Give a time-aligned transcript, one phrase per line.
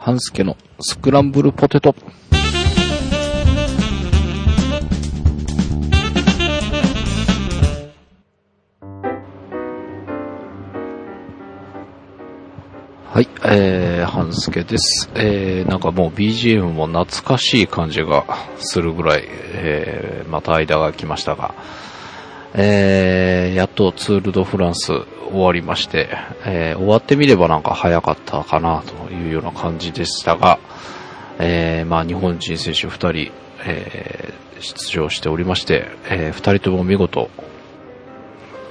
[0.00, 1.92] 半助のスクランブルポテト。
[13.10, 15.10] はい、えー、半助です。
[15.16, 18.24] えー、なんかもう BGM も懐かしい感じが
[18.58, 21.54] するぐらい、えー、また間が来ましたが、
[22.54, 24.92] えー、やっとツール・ド・フランス
[25.30, 26.08] 終わりまして、
[26.46, 30.58] えー終わってみればなんか早かったかなというような感じでしたが、
[31.38, 33.32] えーまあ日本人選手2人、
[33.66, 37.30] えー出場しておりまして、え2人とも見事、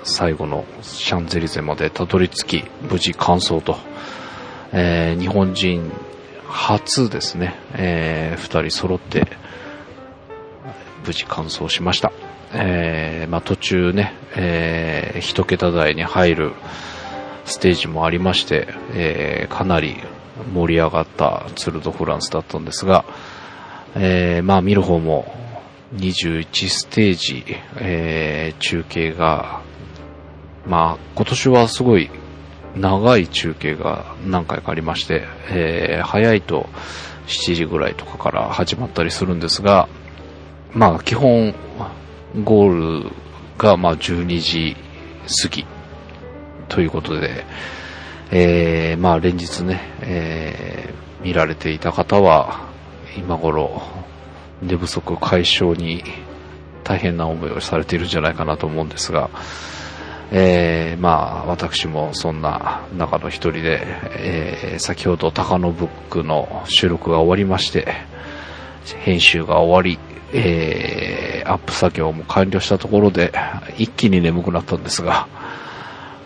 [0.04, 3.78] 最後のシャンゼリゼまでたどり着き、無事完走と、
[4.74, 5.90] えー日本人
[6.46, 9.28] 初ですね、え2人揃って、
[11.06, 12.12] 無事完走しました。
[12.54, 16.52] えーまあ、途中ね、えー一桁台に入る
[17.46, 19.96] ステージもありまして、えーかなり
[20.54, 23.06] 盛り上がったツール・ド・フランスだったんですが、
[23.96, 25.26] えーまあ見る方も
[25.96, 27.44] 21ステージ、
[27.78, 29.62] えー中継が、
[30.66, 32.10] まあ今年はすごい
[32.76, 36.68] 長い中継が何回かありまして、えー早いと
[37.28, 39.88] 7時ぐらいとかから始まったりするんですが、
[40.74, 41.54] まあ基本
[42.44, 43.12] ゴール
[43.58, 44.76] がまあ12時
[45.44, 45.66] 過ぎ
[46.70, 47.46] ということで、
[48.32, 52.70] えーまあ連日ね、えー見られていた方は
[53.18, 53.82] 今頃
[54.62, 56.04] 寝不足解消に
[56.84, 59.30] 大変な思いをされているんじゃないかなと思うんですが、
[60.32, 63.82] えーまあ私もそんな中の一人で、
[64.20, 67.88] えー先ほど高野ブックの収録が終わりまして、
[69.00, 70.00] 編集が終わり、
[70.34, 73.34] えーアップ作業も完了したところで、
[73.78, 75.28] 一気に眠くなったんですが、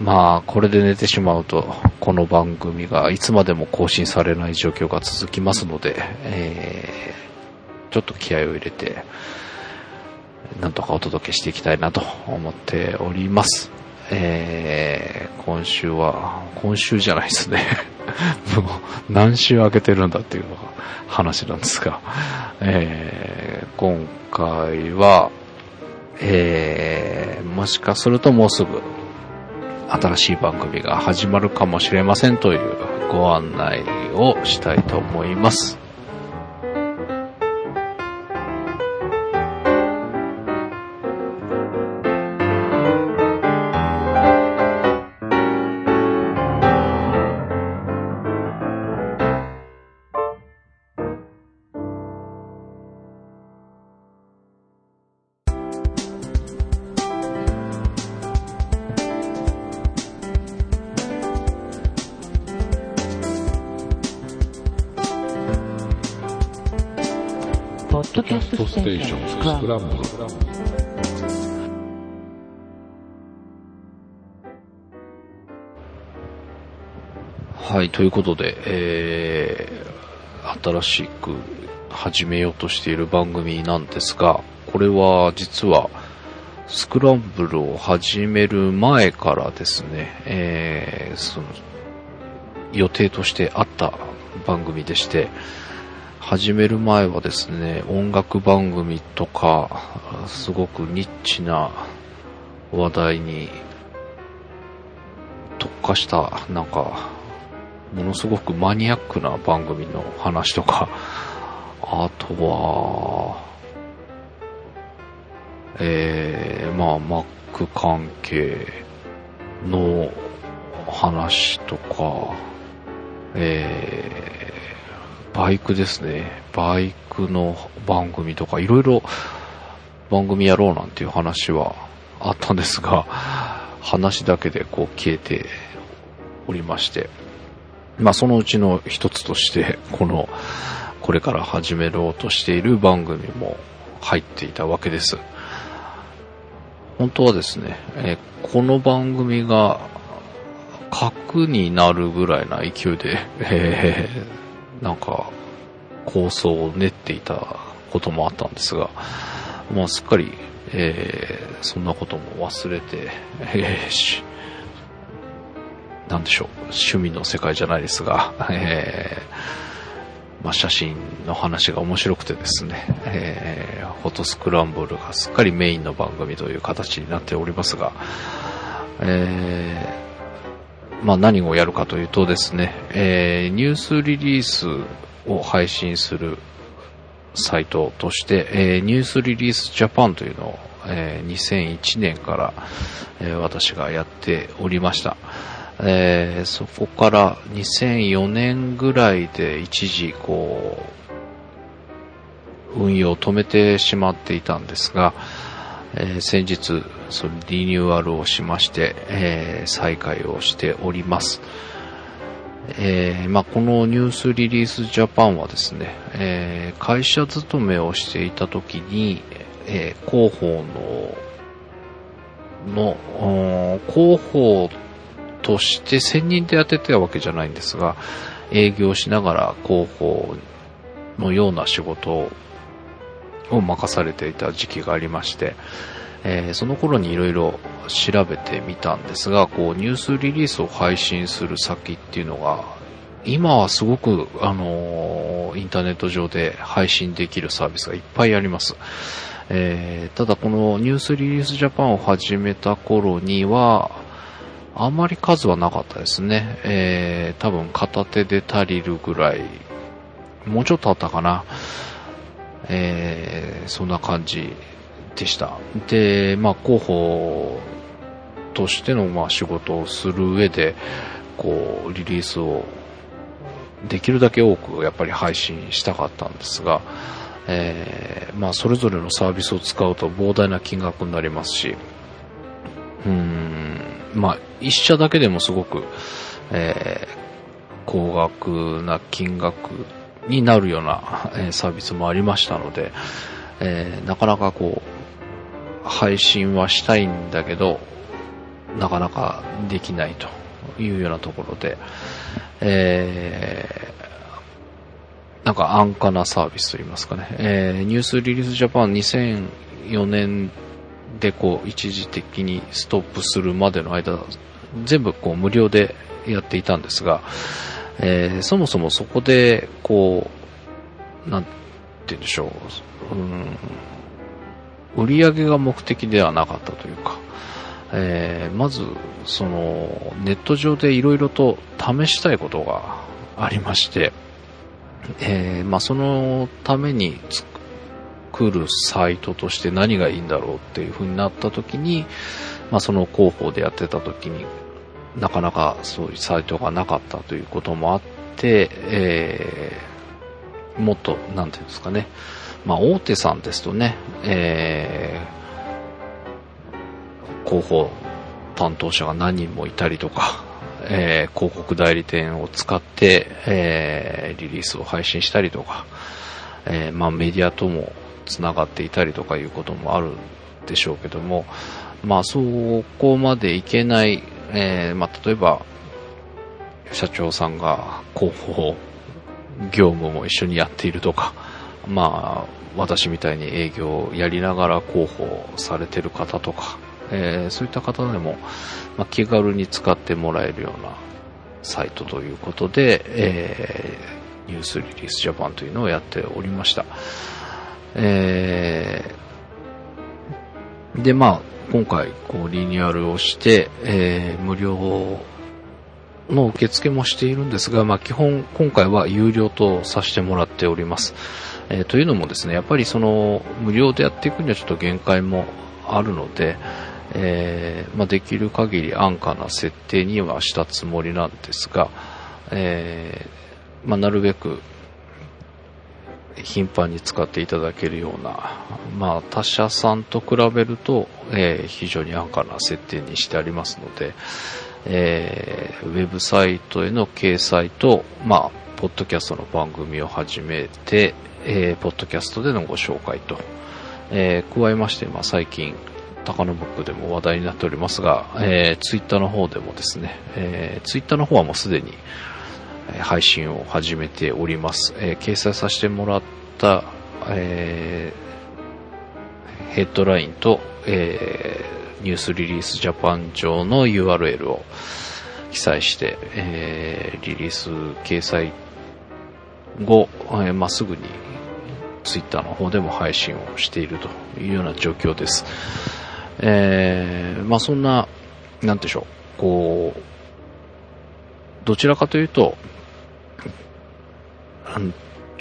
[0.04, 7.22] まあ、これで寝てしまうと、この番組がいつまでも更新されない状況が続きますので、えー
[7.92, 9.04] ちょっと気合を入れて、
[10.62, 13.70] なんとかお届けしていきたいなと思っております。
[14.10, 17.62] えー今週は、今週じゃないですね。
[18.56, 18.66] もう
[19.10, 20.62] 何週空けてるんだっていうのが
[21.10, 22.00] 話なんですが、
[22.62, 25.30] えー今回は、
[26.22, 28.82] えーもしかするともうすぐ
[29.92, 32.60] 新しい番組が始まるかもしれませんという
[33.12, 35.81] ご案内をしたいと思います。
[68.82, 70.00] ステーションスクランブル。
[77.54, 81.36] はい、ということで、えー、新しく
[81.92, 84.42] 始めようとしている番組なんですが、
[84.72, 85.92] これは実は、
[86.66, 91.46] スクランブルを始める前からですね、えー、その、
[92.74, 93.94] 予定としてあった
[94.48, 95.30] 番組でして、
[96.22, 99.82] 始める前はですね、音楽番組とか、
[100.28, 101.72] すごくニッチな
[102.72, 103.50] 話題に
[105.58, 107.10] 特化した、なんか、
[107.94, 110.88] ものすごくマニアックな番組の話とか、
[111.82, 113.44] あとは、
[115.80, 118.68] えー、まあ、Mac 関係
[119.68, 120.12] の
[120.88, 122.36] 話とか、
[123.34, 124.51] えー、
[125.34, 126.44] バイクですね。
[126.54, 127.56] バイクの
[127.88, 129.02] 番組とか、いろいろ
[130.10, 131.76] 番組やろうなんていう話は
[132.20, 133.04] あったんですが、
[133.82, 135.46] 話だけでこう消えて
[136.48, 137.10] おりまして、
[137.98, 140.28] まあそのうちの一つとして、この、
[141.02, 143.58] これから始めようとしている番組も
[144.02, 145.18] 入っていたわけです。
[146.98, 149.80] 本当はですね、えこの番組が
[150.92, 154.42] 核になるぐらいな勢いで、えー
[154.82, 155.30] なんか
[156.06, 157.58] 構想を練っていた
[157.92, 158.90] こともあったんですが、
[159.74, 160.32] まあすっかり、
[160.74, 164.24] えーそんなことも忘れて、えー
[166.10, 170.96] なんでしょう、趣味の世界じゃないですが、えーまあ、写真
[171.28, 177.94] の話が面白くてですね、えーフォトスクランブルがすっかりメインの番組という形になっておりますが、
[179.00, 180.11] えー
[181.04, 184.68] まあ、何をやるかというとですね、えー、ニュースリリース
[185.28, 186.38] を配信する
[187.34, 192.54] サイトとして、えー、ニュースリリースジャパンというのを、えー、2001年から、
[193.20, 195.18] えー、私がやっておりました。
[195.84, 200.86] えー、そこから2004年ぐらいで一時こ
[202.76, 205.14] う、運用を止めてしまっていたんですが、
[205.96, 211.42] えー、先日、そのリニューアルをしまして、えー、再開をしております。
[212.78, 219.22] えー、まあ、このニュースリリースジャパンはですね、えー、会社勤めをしていた時に、
[219.68, 220.64] え、広報
[222.74, 224.70] の、の、広報
[225.42, 227.96] として専任でやってたわけじゃないんですが、
[228.52, 230.36] 営業しながら広報
[231.18, 232.30] のような仕事
[233.50, 235.56] を任されていた時期がありまして、
[236.24, 242.64] えー、その頃にいろいろ調べてみたんですが、こう、ニュースリリースを配信する先っていうのが、
[243.26, 248.76] 今はすごく、あのー、インターネット上で配信できるサービスがいっぱいあります。
[249.50, 253.92] えー、ただこのニュースリリースジャパンを始めた頃には、
[254.76, 256.60] あまり数はなかったですね。
[256.64, 259.42] えー、多分片手で足りるぐらい、
[260.46, 261.44] もうちょっとあったかな。
[262.70, 264.54] えー、そんな感じ
[265.16, 265.58] でした。
[265.88, 267.60] で、まあ、広報
[268.54, 270.76] としての、まあ、仕事をする上で、
[271.38, 272.66] こう、リリースを
[273.88, 276.82] できるだけ多くやっぱり配信したかったんですが、
[277.48, 281.76] えー、まあ、それぞれのサービスを使うと膨大な金額になりますし、
[283.06, 283.80] うん、
[284.14, 285.84] まあ、一社だけでもすごく、
[286.52, 287.22] えー、
[287.86, 289.70] 高額な金額
[290.28, 292.92] になるような、えサービスもありましたので、
[293.60, 294.91] えー、なかなかこう、
[295.84, 297.80] 配信はしたいんだけど、
[298.78, 300.28] なかなかできないと
[300.82, 301.78] いうようなところで、
[302.62, 310.52] えー、なんか安価なサービスといいますかね、えー、ニュースリリースジャパン2004年
[311.20, 314.20] でこう一時的にストップするまでの間、
[314.86, 315.96] 全部こう無料で
[316.28, 317.22] やっていたんですが、
[318.00, 320.30] えー、そもそもそこで、こ
[321.28, 321.50] う、なんて
[322.08, 322.52] 言うんでしょ
[323.12, 323.58] う、うん、
[324.96, 327.18] 売り上げが目的ではなかったというか、
[327.94, 328.86] えー、まず、
[329.26, 333.00] その、ネット上でいろいろと試したいことが
[333.38, 334.14] ありまして、
[335.20, 342.06] えー、まあ、そのために作るサイトとして何がいいんだろうっていう風になった時に、
[342.70, 344.46] まあ、その広報でやってた時に
[345.18, 348.02] なかなかそういうサイトがなかったということもあっ
[348.38, 352.08] て、えー、もっと、なんていうんですかね、
[352.66, 357.90] まあ、大手さんですとね、えー、広報
[358.56, 360.44] 担当者が何人もいたりとか、
[360.84, 365.86] えー、広告代理店を使って、えー、リリースを配信したりとか、
[366.66, 367.92] えー、まあ、メディアとも
[368.26, 370.12] 繋がっていたりとかいうこともある
[370.68, 371.46] でしょうけども、
[372.04, 372.40] まあ、そ
[373.00, 374.24] こまでいけない
[374.54, 375.62] え、まあ、例えば、
[376.92, 378.76] 社長さんが広報
[379.72, 381.34] 業務も一緒にやっているとか、
[381.88, 386.78] まあ、私みたいに営業をやりながら広報されてる方とか、
[387.12, 388.38] えー、そういった方でも、
[388.98, 390.96] まあ、気軽に使ってもらえるような
[391.64, 396.86] サイトということで、えー、ニュースリリースジャパンというのをやっておりました。
[397.96, 405.20] えー、で、まあ、今回、こう、リニューアルをして、えー、無料
[406.32, 411.14] の受付もしているんですが、まあ、基本、今回は有料とさせてもらっております。
[411.70, 415.46] えー、というのもですね、やっぱりその、無料でやっていくにはちょっと限界も
[415.88, 416.58] あるので、
[417.14, 421.90] えー、まあ、できる限り安価な設定にはしたつもりなんですが、
[422.52, 424.60] えー、まあ、なるべく
[426.36, 428.66] 頻繁に使っていただけるような、
[428.98, 434.14] まあ、他社さんと比べると、えー、非常に安価な設定にしてありますので、
[434.86, 441.14] えー、ウェブサイトへの掲載と、まあ、ポッドキャストの番組を始めて、
[441.46, 443.40] えー、ポッドキャストでのご紹介と、
[444.12, 445.76] えー、加えまして、まあ、最近、
[446.26, 451.94] 高野ブックでも話題になっておりますが、えー、ツイッターの方でもですね、えー、ツイッターの方はもうすでに、
[453.00, 454.94] 配信を始めております。
[454.98, 456.22] えー、掲載させてもらっ
[456.58, 456.84] た、
[457.30, 464.64] えー、ヘッドラインと、えー、ニュースリリースジャパン上の URL を
[465.52, 467.70] 記載して、えー、リリース
[468.04, 468.52] 掲載
[469.84, 471.04] 後、えー、まあ、すぐに
[472.04, 475.46] ツイッターの方でも配信をしているというような状況です。
[476.40, 478.08] えー、まあ、そんな、
[478.62, 479.06] なんでしょ
[479.38, 480.02] う、こう、
[481.66, 482.58] どちらかというと、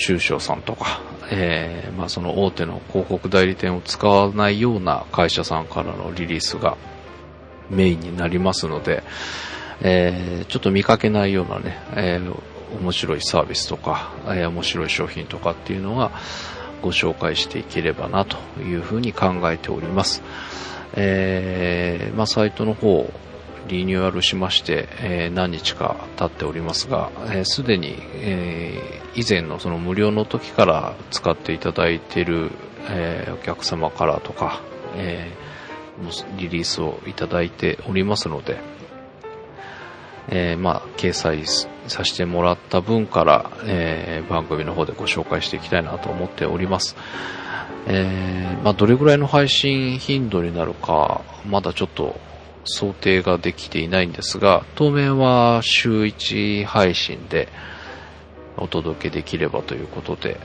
[0.01, 6.77] 中小さんとか、えー、まあその大手の広告代理店を使わないような会社さんからのリリースが
[7.69, 9.03] メインになりますので、
[9.83, 12.35] えー、ちょっと見かけないようなね、えー、
[12.81, 16.13] 面白いサービスとか、え、面白い商品とかっていうのは
[16.83, 20.23] ご紹介していければなというふうに考えております。
[20.97, 23.13] え、まあサイトの方、
[23.69, 27.11] リニューアルしまして、えー、何日か経っておりますが、
[27.45, 32.51] す、えー、で、に、えー、以前のその無料の時から使っていただいている、
[32.89, 34.61] えー、お客様からとか、
[34.97, 38.59] えー、リリースをいただいておりますので、
[40.29, 46.97] えー、まあ、掲載させてもらった分から、えー、番組の方でご紹介していきたいなと思っております。
[47.87, 52.19] えー、まあ、どれぐらいの配信頻度になるか、まだちょっと
[52.65, 57.49] 想定ができていないんですが、当面は週1配信で
[58.57, 60.39] お届けできればということで、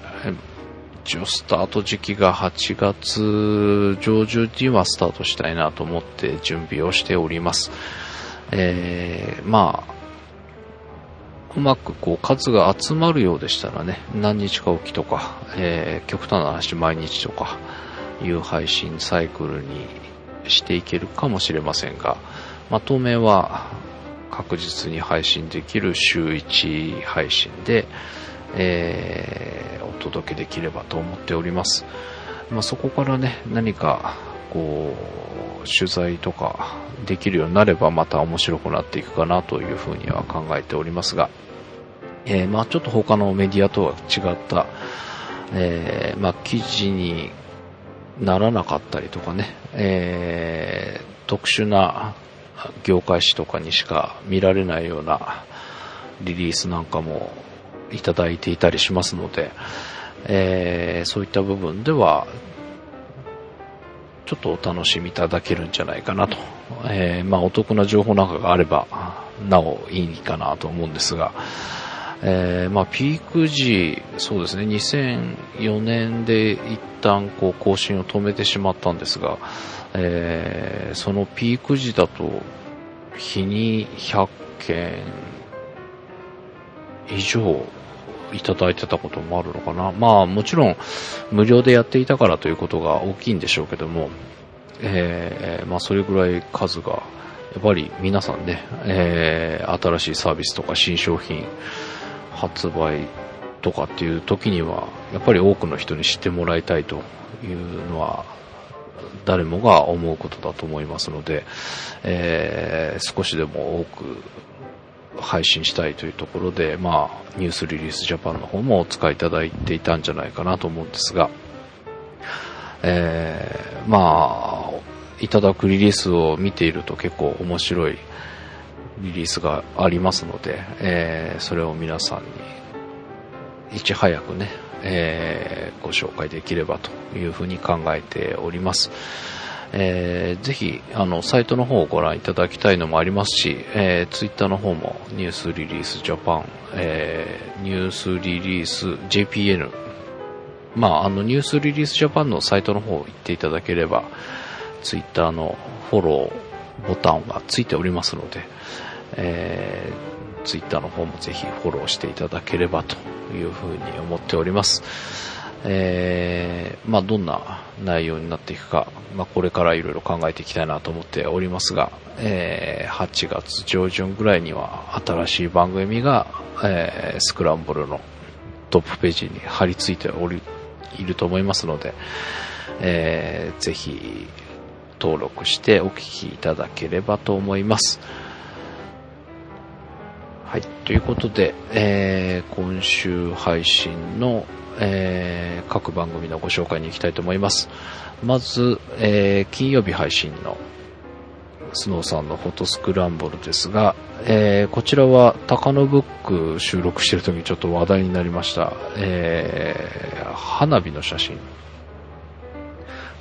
[1.03, 7.71] 一応スタート時期が8月上旬にはスタートしたいなと思って準備をしております。
[8.51, 9.95] えー、まあ、
[11.55, 17.57] うまくこう数が集まるようでしたらね、何日かおきとか、えー、極端な話毎日とか
[18.21, 20.04] いう配信サイクルに
[20.47, 22.17] していけるかもしれませんが、
[22.69, 23.67] まあ、当面は
[24.31, 27.87] 確実に配信できる週1配信で、
[28.55, 31.85] えー、お届けできればと思っております。
[32.51, 34.15] まあ、そこからね、何か、
[34.51, 34.93] こ
[35.63, 41.29] う、取材とかできるようになればまた面白くなっていくかなというふうには考えておりますが、
[42.25, 44.67] えー、まあちょっと他のメディアとは違った、
[45.53, 47.31] えー、まあ記事に
[48.19, 52.15] ならなかったりとかね、えー、特殊な
[52.83, 55.43] 業界誌とかにしか見られないような
[56.21, 57.31] リリースなんかも
[57.91, 59.51] いただいていたりしますので、
[60.25, 62.27] えー、そういった部分では、
[64.25, 66.37] ちょっとお楽しみいただけるんじゃないかなと。
[66.85, 68.87] えー、まあお得な情報なんかがあれば、
[69.47, 71.31] なおいいかなと思うんですが、
[72.21, 79.37] えー、まあ、ピーク時、そうですね、2004年で一旦こう更新を止めてしまったんですが、
[79.93, 82.41] えー、そのピーク時だと、
[83.17, 84.27] 日に100
[84.59, 85.03] 件
[87.09, 87.65] 以上
[88.33, 89.91] いただいてたこともあるのかな。
[89.91, 90.75] まあもちろん
[91.31, 94.09] 無料でやっていたからということが大きいんでしょうけども、
[94.81, 97.03] えー、まあそれぐらい数が、
[97.53, 101.45] やっぱり皆さんね、えー、新しいサービスとか新商品、
[102.35, 103.07] 発売
[103.61, 107.01] とかっていう時には、やっぱり多くの人に知ってもらいたいと
[107.43, 108.25] いうのは、
[109.25, 111.43] 誰もが思うことだと思いますので、
[112.03, 114.17] えー、少しでも多く
[115.19, 121.29] 配信したいというところで、まあ、ニュースリリースジャパンの方もお使いいただいていたんじゃないかなと思うんですが、
[122.83, 124.75] えー、まあ、
[125.19, 127.97] いただくリリースを見ていると結構面白い
[128.99, 134.49] リリースがありますので、えー、それを皆さんにいち早くね、
[134.83, 138.91] えー、ご紹介できればというふうに考えております。
[139.73, 149.71] えー、ぜひ、あの、サイトの方をご覧いただきたいのもありますし、えー、ツイッターの方もニュースリリースジャパン、えー、ニュースリリース JPN、
[150.75, 154.03] まあ、あの、ニュースリリースジャパンのサイトの方行っていただければ、
[154.81, 155.57] ツイッターの
[155.89, 156.44] フォロー
[156.87, 158.45] ボタンがついておりますので、
[159.17, 162.95] えー、ツイッターの方もぜひフォローしていただければと
[163.33, 164.83] いうふうに思っております。
[165.67, 176.27] えー、まあ、どんな内容になっていくか、まあ、これからいろいろ考えていきたいなと思っておりますが、えー、8月上旬ぐらいには新しい番組が、
[176.63, 177.99] えー、スクランブルの
[178.69, 180.41] トップページに貼り付いており、
[180.99, 181.93] いると思いますので、
[182.79, 184.27] えー、ぜひ
[185.05, 187.99] 登録してお聞きいただければと思います。
[190.45, 190.61] はい。
[190.83, 194.45] ということで、えー、今週配信の、
[194.79, 197.69] えー、各番組のご紹介に行きたいと思います。
[198.23, 200.57] まず、えー、金曜日配信の
[201.73, 203.95] スノーさんのフォトスクランブルですが、
[204.25, 211.37] えー、こちらは高野ブック収録してる時にちょっと話題になりました、えー、花火の写真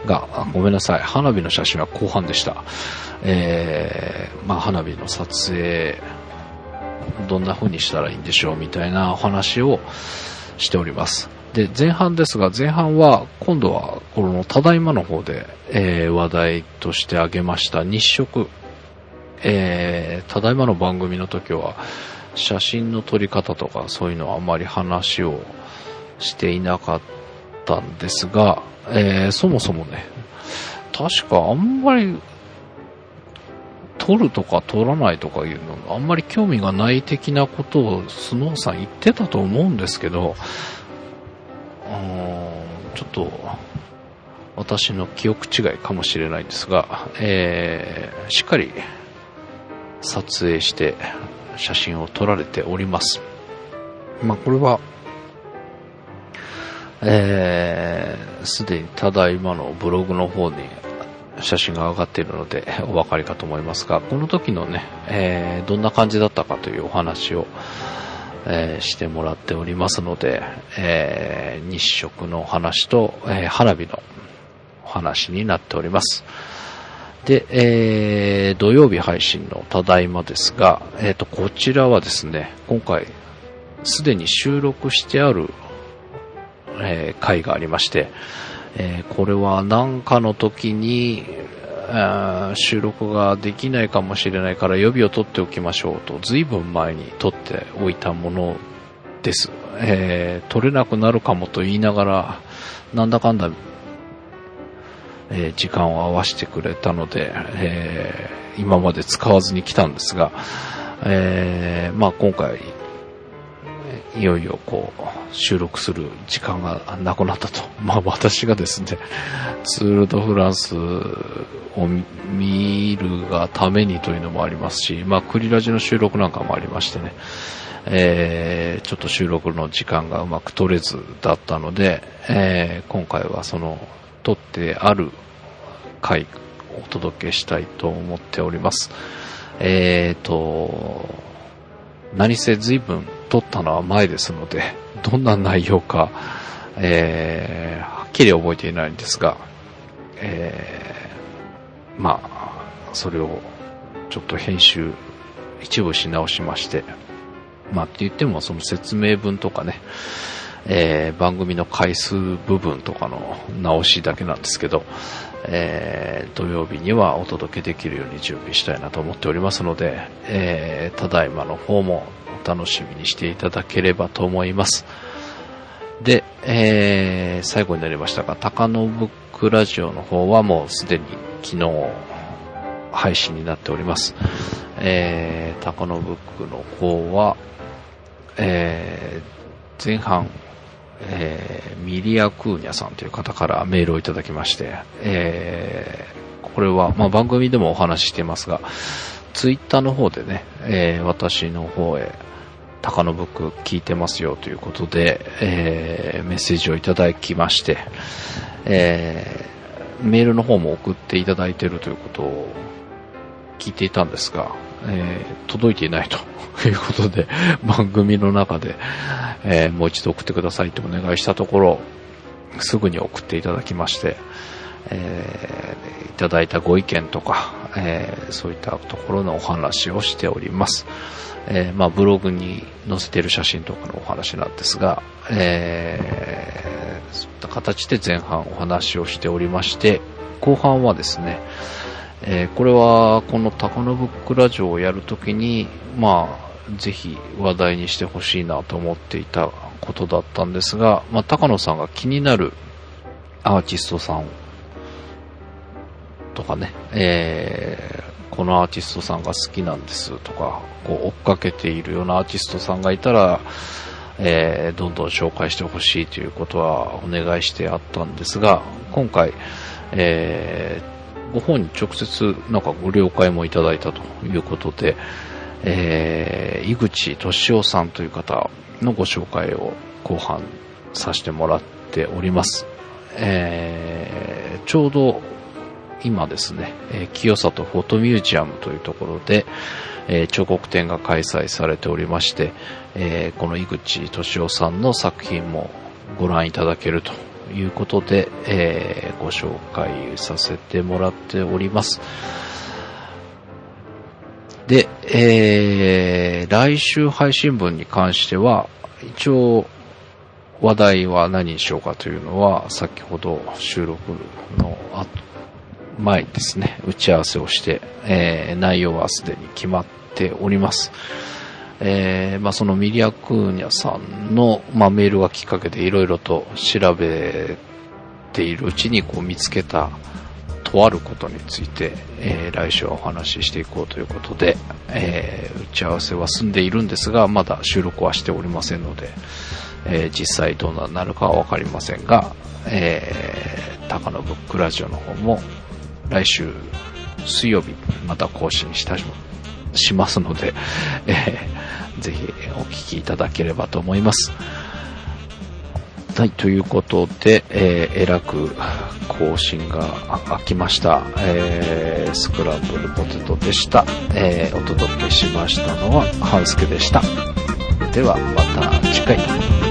[0.06, 2.64] が、ごめんなさい、花火の写真は後半でした。
[3.22, 6.00] えー、まあ花火の撮影、
[7.28, 9.80] どんな風にしたらいいんでしょうみたいなお話を
[10.58, 11.28] しております。
[11.52, 18.48] で、前半ですが、前半は、今度は、この、ただいまの方で、えー、話題として挙げました日食。
[19.42, 21.76] えー、ただいまの番組の時は、
[22.34, 25.40] 写真の撮り方とかそういうのはあまり話を
[26.18, 27.00] していなかっ
[27.64, 30.04] たんですが、えー、そもそもね、
[30.92, 32.20] 確かあんまり
[33.98, 40.34] 撮るとか撮らないとかいうのあんまり興味がない的なことをスノーさん言ってたと思うんですけど、
[42.94, 43.30] ちょっと
[44.56, 48.72] 私の記憶違いかもしれないんですが、えー、しっかり
[50.00, 50.94] 撮影して
[51.56, 53.20] 写真を撮られております。
[54.22, 54.80] まあ、これは、
[57.06, 60.56] えー、すでにただいまのブログの方に
[61.40, 67.46] 写真が上がっているので お分かりかと思いますが、この時のね、えー、どんな感じだったかというお話を、
[68.46, 70.42] えー、してもらっておりますので、
[70.78, 74.02] えー、日食の話と、え花火の
[74.84, 76.24] お話になっております。
[77.24, 83.06] で、え、土曜日配信のただいまですが、えっ、と、こちらはですね、今回、
[83.82, 85.48] すでに収録してある、
[86.80, 88.10] えー、回がありまして、
[88.76, 91.24] えー、これは何かの時に、
[92.54, 98.56] 収録ができないかもしれないから予備を取っておきましょうと、随分前に取っておいたもの
[99.22, 99.50] です。
[99.76, 102.40] えー、取れなくなるかもと言いながら、
[102.94, 103.50] なんだかんだ
[105.30, 110.30] えー、時間を合わせてくれたので、えー、今まで使わずに来たんですが、
[111.04, 112.60] えー、まあ今回、
[114.16, 117.62] いよいよこう、収録する時間がなくなったと。
[117.82, 118.98] まあ私がですね、
[119.64, 121.88] ツール・ド・フランスを
[122.32, 127.12] 見るがためにというのもありますし、まあクリラジの収録なんかもありましてね、
[127.86, 133.78] えー、ちょっと収録の時間がうまく取れずだったので、えー、今回はその
[134.22, 135.10] 撮ってある
[136.00, 136.26] 回
[136.78, 138.90] お届けしたいと思っております。
[139.60, 141.08] えーと、
[142.16, 144.62] 何せ随分撮ったのは前ですので、
[145.02, 146.08] どんな内容か、
[146.76, 149.36] えー、はっきり覚えていないんですが、
[150.18, 153.40] えー、まあ、それを
[154.08, 154.92] ちょっと編集
[155.60, 156.84] 一部し直しまして、
[157.72, 159.80] まあって言ってもその説明文とかね、
[160.66, 164.84] えー、番組の回数部分とかの直しだけなんですけど、
[165.48, 172.06] えー、土曜日にはお届けできるように準備したいなと思っておりますので、えー、ただいまの方も
[172.44, 174.84] 楽しみにしていただければと思います。
[176.02, 181.04] で、えー、最後になりましたが、高野ブックラジオの方はもうすでに
[181.42, 181.70] 昨日
[182.92, 184.14] 配信になっております。
[184.78, 187.36] えー、高野ブックの方は、
[188.36, 190.28] えー、前半
[191.00, 198.60] えー、ミリア・クーニャさんという方からメールをいただきまして、えー、これは、まあ、番組でもお話ししていますが、
[199.34, 202.12] ツイッターの方でね、えー、私の方へ、
[202.80, 207.78] 高野ブック聞いてますよということで、えー、メッセージをいただきまして、
[208.64, 212.48] えー、メールの方も送っていただいているということを
[213.58, 214.54] 聞いていたんですが、
[214.86, 217.26] えー、届いていないということで、
[217.64, 218.76] 番組の中で、
[219.44, 221.80] えー、もう一度送ってくださいとお願いしたところ、
[222.60, 224.16] すぐに送っていただきまして、
[224.90, 230.86] えー、いただいたご意見とか、えー、そういったところのお話をしております。
[231.46, 240.00] えー、まあ、ブログに載せている写真とかのお話なんですが、えー、そういった形で前半お話をしておりまして、
[240.40, 241.40] 後半はですね、
[242.22, 245.68] えー、これはこのタカノブックラジオをやるときに、
[245.98, 246.44] まあ、
[246.78, 252.52] ぜひ話題にしてほしいなと思っていたことだったんですが、まあ、高野さんが気になる
[253.42, 254.24] アーティストさん
[256.34, 263.40] とかね、えー、このアーティストさんが好きなんですとか、こう追っかけているようなアーティストさんがいたら、
[264.18, 269.32] えー、どんどん紹介してほしいということはお願いしてあったんですが、今回、
[269.92, 270.94] えー
[271.34, 274.96] ご本に直接なんかご了解もいただいたということで、
[275.64, 278.48] えー、井口敏夫さんという方
[278.80, 279.72] のご紹介を
[280.04, 280.42] 後半
[280.92, 282.66] させてもらっております。
[283.16, 285.20] えー、ちょうど
[286.02, 289.46] 今ですね、え清里フォトミュージアムというところで、
[290.08, 292.52] え、彫刻展が開催されておりまして、
[292.94, 295.70] え、この井口敏夫さんの作品も
[296.18, 297.12] ご覧いただけると
[297.52, 302.00] いうことで、えー、ご紹介させてもらっております。
[304.66, 308.68] で、えー、来週配信分に関しては、
[309.02, 309.66] 一応、
[310.60, 314.00] 話題は何にしようかというのは、先ほど収録
[314.56, 315.08] の後
[315.98, 320.92] 前ですね、打ち合わせをして、えー、内容はすでに決まっております。
[321.80, 327.56] えー、まあ、そのミリア・クーニャさんの、まあ、メールがきっかけでいろいろと調べ
[328.32, 329.90] ているうちにこう見つけた
[330.62, 334.56] とあることについて、えー、来週はお話ししていこうということで、
[334.88, 339.10] えー、打ち合わせは済んでいるんですが、まだ収録はしておりませんので、
[339.86, 342.34] えー実際どうなるかはわかりませんが、
[342.66, 345.40] えー、高野ブックラジオの方も
[346.10, 346.52] 来週
[347.26, 347.74] 水曜日
[348.06, 348.96] また更新した
[349.74, 350.54] しますので、
[351.06, 354.32] えー、ぜひお聞きいただければと思います。
[356.16, 358.54] はい、ということで、えー、えらく
[359.08, 359.84] 更新が
[360.26, 367.02] 空きました、えー、スクランブルポテトでした、えー、お届けしましたのは、半助でした。
[367.92, 369.63] では、また次回。